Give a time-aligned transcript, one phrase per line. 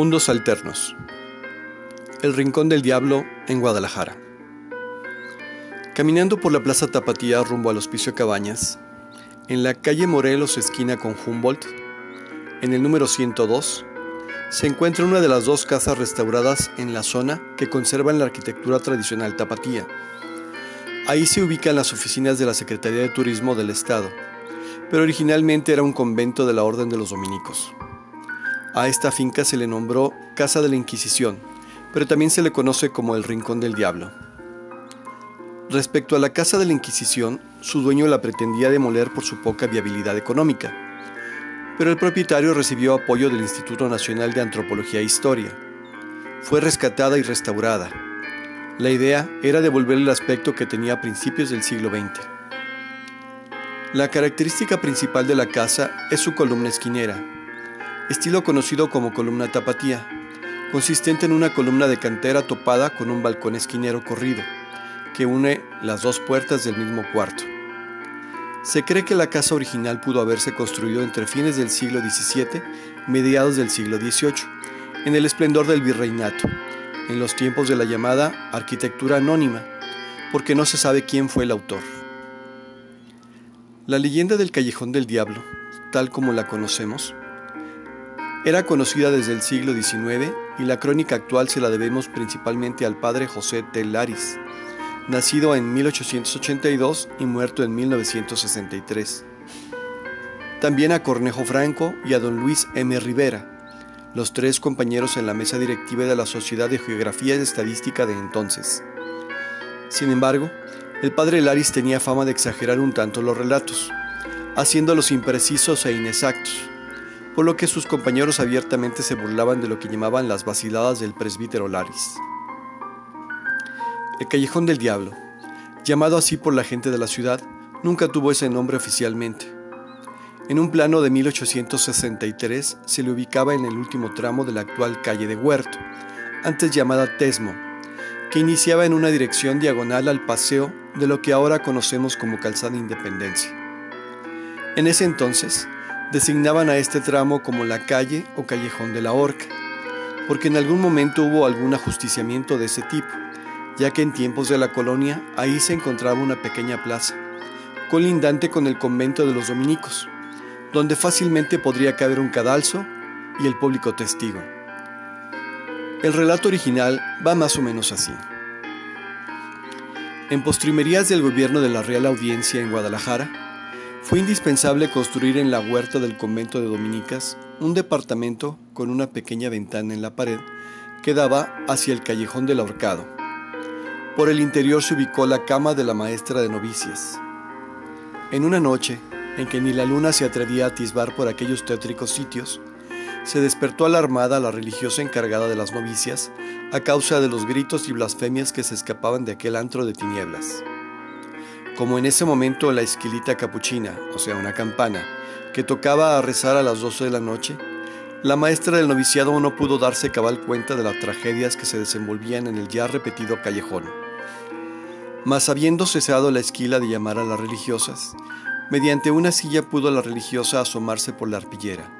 [0.00, 0.96] Mundos Alternos.
[2.22, 4.16] El Rincón del Diablo en Guadalajara.
[5.94, 8.78] Caminando por la Plaza Tapatía rumbo al Hospicio Cabañas,
[9.48, 11.66] en la calle Morelos esquina con Humboldt,
[12.62, 13.84] en el número 102,
[14.48, 18.78] se encuentra una de las dos casas restauradas en la zona que conservan la arquitectura
[18.78, 19.86] tradicional tapatía.
[21.08, 24.08] Ahí se ubican las oficinas de la Secretaría de Turismo del Estado,
[24.90, 27.74] pero originalmente era un convento de la Orden de los Dominicos.
[28.72, 31.38] A esta finca se le nombró Casa de la Inquisición,
[31.92, 34.12] pero también se le conoce como el Rincón del Diablo.
[35.68, 39.66] Respecto a la Casa de la Inquisición, su dueño la pretendía demoler por su poca
[39.66, 40.72] viabilidad económica,
[41.78, 45.50] pero el propietario recibió apoyo del Instituto Nacional de Antropología e Historia.
[46.42, 47.90] Fue rescatada y restaurada.
[48.78, 52.20] La idea era devolverle el aspecto que tenía a principios del siglo XX.
[53.94, 57.39] La característica principal de la casa es su columna esquinera,
[58.10, 60.04] estilo conocido como columna tapatía,
[60.72, 64.42] consistente en una columna de cantera topada con un balcón esquinero corrido,
[65.14, 67.44] que une las dos puertas del mismo cuarto.
[68.64, 72.60] Se cree que la casa original pudo haberse construido entre fines del siglo XVII
[73.06, 74.34] y mediados del siglo XVIII,
[75.06, 76.48] en el esplendor del virreinato,
[77.08, 79.62] en los tiempos de la llamada arquitectura anónima,
[80.32, 81.80] porque no se sabe quién fue el autor.
[83.86, 85.44] La leyenda del Callejón del Diablo,
[85.92, 87.14] tal como la conocemos,
[88.44, 92.96] era conocida desde el siglo XIX y la crónica actual se la debemos principalmente al
[92.96, 94.38] padre José Telaris,
[95.08, 99.26] nacido en 1882 y muerto en 1963.
[100.62, 102.98] También a Cornejo Franco y a don Luis M.
[102.98, 103.46] Rivera,
[104.14, 108.14] los tres compañeros en la mesa directiva de la Sociedad de Geografía y Estadística de
[108.14, 108.82] entonces.
[109.90, 110.50] Sin embargo,
[111.02, 113.90] el padre Laris tenía fama de exagerar un tanto los relatos,
[114.56, 116.70] haciéndolos imprecisos e inexactos
[117.34, 121.14] por lo que sus compañeros abiertamente se burlaban de lo que llamaban las vaciladas del
[121.14, 122.14] presbítero Laris.
[124.18, 125.12] El Callejón del Diablo,
[125.84, 127.40] llamado así por la gente de la ciudad,
[127.82, 129.52] nunca tuvo ese nombre oficialmente.
[130.48, 135.00] En un plano de 1863 se le ubicaba en el último tramo de la actual
[135.00, 135.78] calle de Huerto,
[136.42, 137.54] antes llamada Tesmo,
[138.30, 142.76] que iniciaba en una dirección diagonal al paseo de lo que ahora conocemos como Calzada
[142.76, 143.50] Independencia.
[144.76, 145.68] En ese entonces,
[146.12, 149.46] designaban a este tramo como la calle o callejón de la horca,
[150.26, 153.06] porque en algún momento hubo algún ajusticiamiento de ese tipo,
[153.78, 157.14] ya que en tiempos de la colonia ahí se encontraba una pequeña plaza,
[157.90, 160.08] colindante con el convento de los dominicos,
[160.72, 162.84] donde fácilmente podría caber un cadalso
[163.38, 164.42] y el público testigo.
[166.02, 168.12] El relato original va más o menos así.
[170.30, 173.49] En postrimerías del gobierno de la Real Audiencia en Guadalajara,
[174.02, 179.48] fue indispensable construir en la huerta del convento de Dominicas un departamento con una pequeña
[179.50, 180.38] ventana en la pared
[181.02, 183.06] que daba hacia el callejón del ahorcado.
[184.16, 187.20] Por el interior se ubicó la cama de la maestra de novicias.
[188.32, 188.98] En una noche,
[189.36, 192.60] en que ni la luna se atrevía a atisbar por aquellos tétricos sitios,
[193.24, 196.32] se despertó alarmada la religiosa encargada de las novicias
[196.72, 200.64] a causa de los gritos y blasfemias que se escapaban de aquel antro de tinieblas.
[201.80, 205.02] Como en ese momento la esquilita capuchina, o sea, una campana,
[205.54, 207.56] que tocaba a rezar a las 12 de la noche,
[208.22, 212.48] la maestra del noviciado no pudo darse cabal cuenta de las tragedias que se desenvolvían
[212.48, 213.84] en el ya repetido callejón.
[215.24, 218.12] Mas habiendo cesado la esquila de llamar a las religiosas,
[218.70, 221.90] mediante una silla pudo la religiosa asomarse por la arpillera,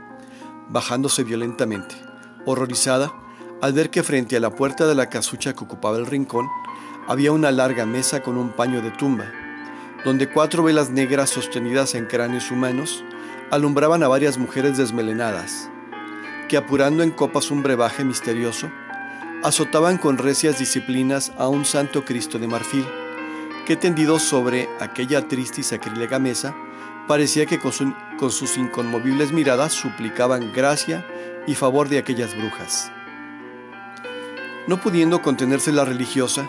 [0.69, 1.95] bajándose violentamente,
[2.45, 3.15] horrorizada
[3.63, 6.51] al ver que frente a la puerta de la casucha que ocupaba el rincón
[7.09, 9.40] había una larga mesa con un paño de tumba,
[10.05, 13.05] donde cuatro velas negras sostenidas en cráneos humanos
[13.51, 15.71] alumbraban a varias mujeres desmelenadas,
[16.49, 18.71] que apurando en copas un brebaje misterioso,
[19.43, 22.87] azotaban con recias disciplinas a un santo Cristo de marfil,
[23.67, 26.55] que tendido sobre aquella triste y sacrílega mesa,
[27.07, 31.07] parecía que con, con sus inconmovibles miradas suplicaban gracia
[31.47, 32.93] y favor de aquellas brujas.
[34.67, 36.49] No pudiendo contenerse la religiosa,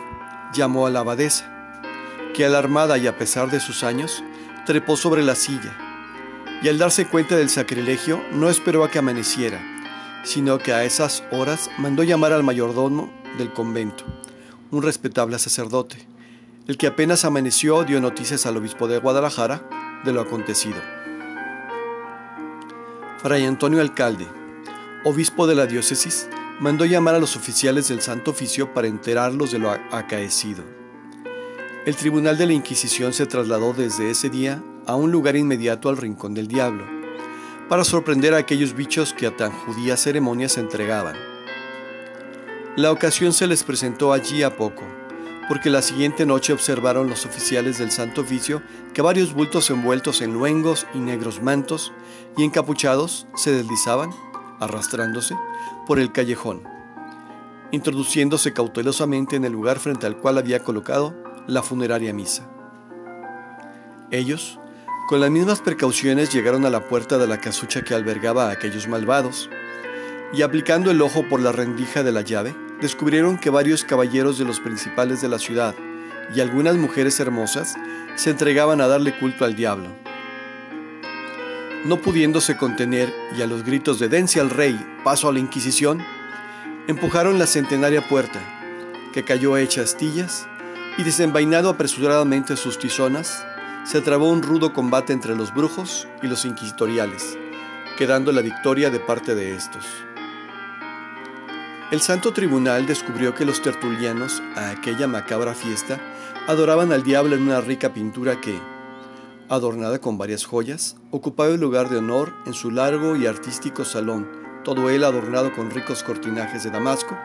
[0.54, 1.61] llamó a la abadesa,
[2.33, 4.24] que alarmada y a pesar de sus años,
[4.66, 5.78] trepó sobre la silla,
[6.62, 9.60] y al darse cuenta del sacrilegio no esperó a que amaneciera,
[10.24, 14.04] sino que a esas horas mandó llamar al mayordomo del convento,
[14.69, 15.98] un respetable sacerdote,
[16.68, 20.78] el que apenas amaneció dio noticias al obispo de Guadalajara de lo acontecido.
[23.22, 24.28] Fray Antonio Alcalde,
[25.04, 26.28] obispo de la diócesis,
[26.60, 30.81] mandó llamar a los oficiales del Santo Oficio para enterarlos de lo acaecido.
[31.83, 35.98] El tribunal de la Inquisición se trasladó desde ese día a un lugar inmediato al
[35.98, 36.86] Rincón del Diablo,
[37.69, 41.16] para sorprender a aquellos bichos que a tan judías ceremonias se entregaban.
[42.75, 44.83] La ocasión se les presentó allí a poco,
[45.48, 48.62] porque la siguiente noche observaron los oficiales del Santo Oficio
[48.94, 51.92] que varios bultos envueltos en luengos y negros mantos
[52.38, 54.12] y encapuchados se deslizaban,
[54.60, 55.36] arrastrándose,
[55.88, 56.62] por el callejón,
[57.72, 62.48] introduciéndose cautelosamente en el lugar frente al cual había colocado la funeraria misa.
[64.12, 64.60] Ellos,
[65.08, 68.88] con las mismas precauciones, llegaron a la puerta de la casucha que albergaba a aquellos
[68.88, 69.50] malvados,
[70.34, 74.46] y aplicando el ojo por la rendija de la llave, descubrieron que varios caballeros de
[74.46, 75.76] los principales de la ciudad
[76.34, 77.76] y algunas mujeres hermosas
[78.16, 79.88] se entregaban a darle culto al diablo.
[81.86, 86.04] No pudiéndose contener y a los gritos de dense al rey, paso a la Inquisición,
[86.88, 88.40] empujaron la centenaria puerta,
[89.14, 90.48] que cayó hecha astillas,
[90.98, 93.46] y desenvainado apresuradamente sus tizonas,
[93.86, 97.38] se trabó un rudo combate entre los brujos y los inquisitoriales,
[97.98, 99.86] quedando la victoria de parte de estos.
[101.92, 106.00] El Santo Tribunal descubrió que los tertulianos, a aquella macabra fiesta,
[106.48, 108.58] adoraban al diablo en una rica pintura que,
[109.50, 114.30] adornada con varias joyas, ocupaba el lugar de honor en su largo y artístico salón,
[114.64, 117.18] todo él adornado con ricos cortinajes de Damasco,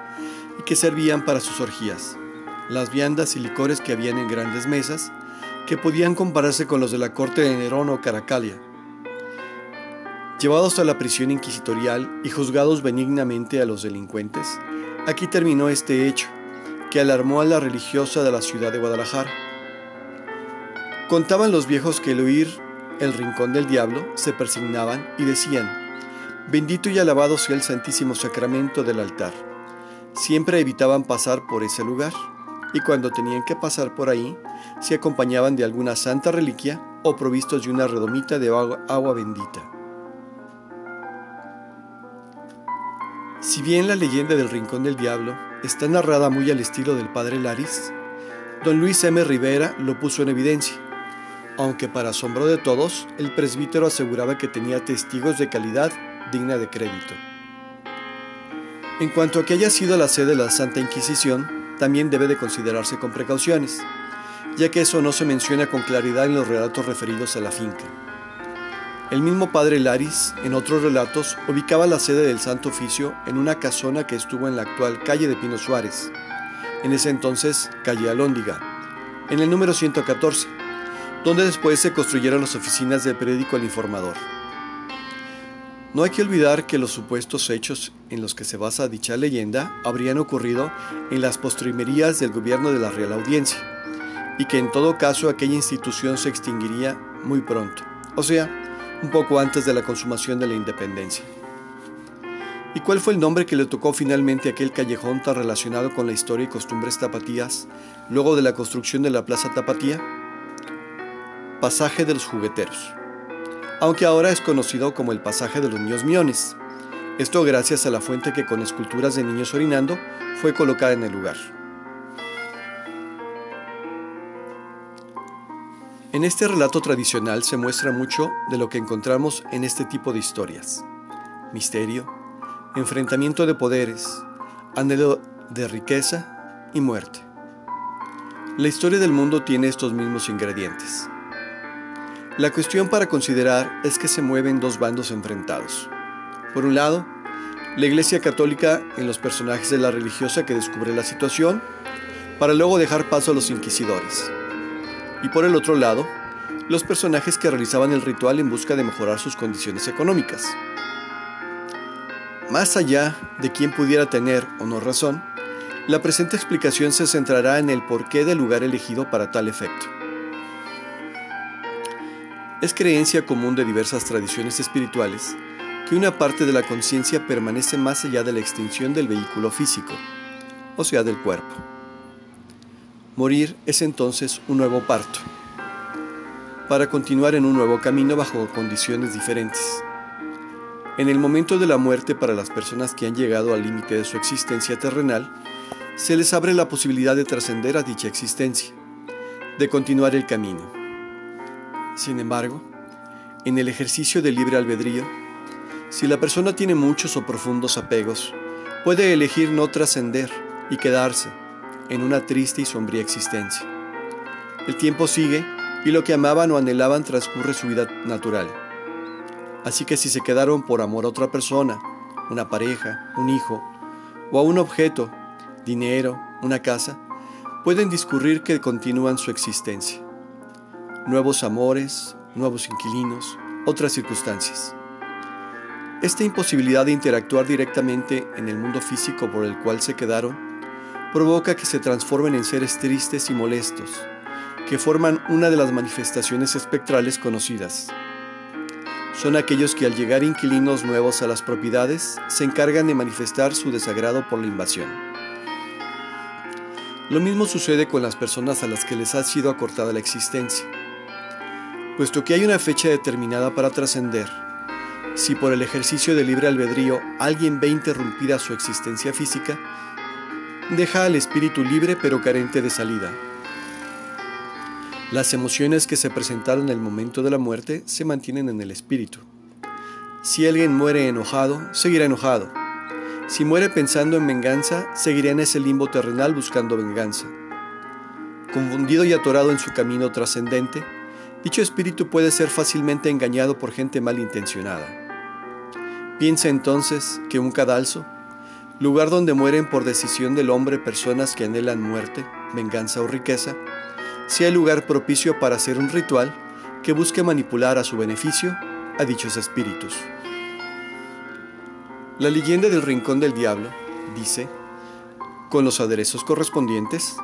[0.58, 2.16] y que servían para sus orgías.
[2.68, 5.12] Las viandas y licores que habían en grandes mesas,
[5.66, 8.60] que podían compararse con los de la corte de Nerón o Caracalia,
[10.38, 14.60] Llevados a la prisión inquisitorial y juzgados benignamente a los delincuentes,
[15.06, 16.28] aquí terminó este hecho,
[16.90, 19.30] que alarmó a la religiosa de la ciudad de Guadalajara.
[21.08, 22.48] Contaban los viejos que al oír
[23.00, 25.70] el rincón del diablo se persignaban y decían,
[26.52, 29.32] bendito y alabado sea el Santísimo Sacramento del altar.
[30.12, 32.12] Siempre evitaban pasar por ese lugar
[32.72, 34.36] y cuando tenían que pasar por ahí,
[34.80, 39.70] se acompañaban de alguna santa reliquia o provistos de una redomita de agua bendita.
[43.40, 47.38] Si bien la leyenda del Rincón del Diablo está narrada muy al estilo del padre
[47.38, 47.92] Laris,
[48.64, 49.22] don Luis M.
[49.22, 50.76] Rivera lo puso en evidencia,
[51.58, 55.92] aunque para asombro de todos, el presbítero aseguraba que tenía testigos de calidad
[56.32, 57.14] digna de crédito.
[59.00, 62.36] En cuanto a que haya sido la sede de la Santa Inquisición, también debe de
[62.36, 63.80] considerarse con precauciones,
[64.56, 67.84] ya que eso no se menciona con claridad en los relatos referidos a la finca.
[69.10, 73.60] El mismo padre Laris, en otros relatos, ubicaba la sede del Santo Oficio en una
[73.60, 76.10] casona que estuvo en la actual calle de Pino Suárez,
[76.82, 78.58] en ese entonces calle Alóndiga,
[79.30, 80.48] en el número 114,
[81.24, 84.35] donde después se construyeron las oficinas del periódico El Informador.
[85.96, 89.80] No hay que olvidar que los supuestos hechos en los que se basa dicha leyenda
[89.82, 90.70] habrían ocurrido
[91.10, 93.58] en las postrimerías del gobierno de la Real Audiencia,
[94.38, 97.82] y que en todo caso aquella institución se extinguiría muy pronto,
[98.14, 101.24] o sea, un poco antes de la consumación de la independencia.
[102.74, 106.06] ¿Y cuál fue el nombre que le tocó finalmente a aquel callejón tan relacionado con
[106.06, 107.68] la historia y costumbres tapatías
[108.10, 109.98] luego de la construcción de la Plaza Tapatía?
[111.62, 112.92] Pasaje de los Jugueteros,
[113.80, 116.56] aunque ahora es conocido como el Pasaje de los Niños Miones,
[117.18, 119.98] esto gracias a la fuente que con esculturas de niños orinando
[120.40, 121.36] fue colocada en el lugar.
[126.12, 130.18] En este relato tradicional se muestra mucho de lo que encontramos en este tipo de
[130.18, 130.82] historias.
[131.52, 132.06] Misterio,
[132.74, 134.08] enfrentamiento de poderes,
[134.74, 135.20] anhelo
[135.50, 137.20] de riqueza y muerte.
[138.56, 141.08] La historia del mundo tiene estos mismos ingredientes.
[142.38, 145.88] La cuestión para considerar es que se mueven dos bandos enfrentados.
[146.52, 147.06] Por un lado,
[147.76, 151.62] la Iglesia Católica en los personajes de la religiosa que descubre la situación,
[152.38, 154.30] para luego dejar paso a los inquisidores
[155.22, 156.06] y por el otro lado,
[156.68, 160.44] los personajes que realizaban el ritual en busca de mejorar sus condiciones económicas.
[162.50, 165.22] Más allá de quién pudiera tener o no razón,
[165.88, 169.86] la presente explicación se centrará en el porqué del lugar elegido para tal efecto.
[172.62, 175.36] Es creencia común de diversas tradiciones espirituales
[175.86, 179.92] que una parte de la conciencia permanece más allá de la extinción del vehículo físico,
[180.78, 181.54] o sea, del cuerpo.
[183.14, 185.20] Morir es entonces un nuevo parto,
[186.66, 189.60] para continuar en un nuevo camino bajo condiciones diferentes.
[190.96, 194.04] En el momento de la muerte para las personas que han llegado al límite de
[194.04, 195.30] su existencia terrenal,
[195.96, 198.74] se les abre la posibilidad de trascender a dicha existencia,
[199.58, 200.85] de continuar el camino.
[201.96, 202.62] Sin embargo,
[203.46, 205.02] en el ejercicio del libre albedrío,
[205.88, 208.34] si la persona tiene muchos o profundos apegos,
[208.84, 210.30] puede elegir no trascender
[210.68, 211.30] y quedarse
[211.88, 213.66] en una triste y sombría existencia.
[214.66, 215.42] El tiempo sigue
[215.86, 218.46] y lo que amaban o anhelaban transcurre su vida natural.
[219.64, 221.78] Así que si se quedaron por amor a otra persona,
[222.30, 223.62] una pareja, un hijo
[224.32, 225.10] o a un objeto,
[225.64, 226.98] dinero, una casa,
[227.64, 230.05] pueden discurrir que continúan su existencia.
[231.06, 234.74] Nuevos amores, nuevos inquilinos, otras circunstancias.
[236.02, 240.36] Esta imposibilidad de interactuar directamente en el mundo físico por el cual se quedaron
[241.12, 243.88] provoca que se transformen en seres tristes y molestos,
[244.68, 247.86] que forman una de las manifestaciones espectrales conocidas.
[249.14, 253.70] Son aquellos que al llegar inquilinos nuevos a las propiedades se encargan de manifestar su
[253.70, 254.88] desagrado por la invasión.
[257.10, 260.66] Lo mismo sucede con las personas a las que les ha sido acortada la existencia.
[261.96, 264.28] Puesto que hay una fecha determinada para trascender,
[265.14, 269.58] si por el ejercicio de libre albedrío alguien ve interrumpida su existencia física,
[270.76, 273.10] deja al espíritu libre pero carente de salida.
[275.10, 278.70] Las emociones que se presentaron en el momento de la muerte se mantienen en el
[278.70, 279.20] espíritu.
[280.20, 282.52] Si alguien muere enojado, seguirá enojado.
[283.26, 287.26] Si muere pensando en venganza, seguirá en ese limbo terrenal buscando venganza.
[288.52, 290.84] Confundido y atorado en su camino trascendente,
[291.46, 294.84] dicho espíritu puede ser fácilmente engañado por gente malintencionada.
[296.18, 298.04] Piensa entonces que un cadalso,
[298.80, 303.54] lugar donde mueren por decisión del hombre personas que anhelan muerte, venganza o riqueza,
[304.26, 306.34] sea el lugar propicio para hacer un ritual
[306.82, 308.56] que busque manipular a su beneficio
[308.98, 309.94] a dichos espíritus.
[312.18, 313.68] La leyenda del Rincón del Diablo
[314.16, 314.48] dice,
[315.48, 317.14] con los aderezos correspondientes,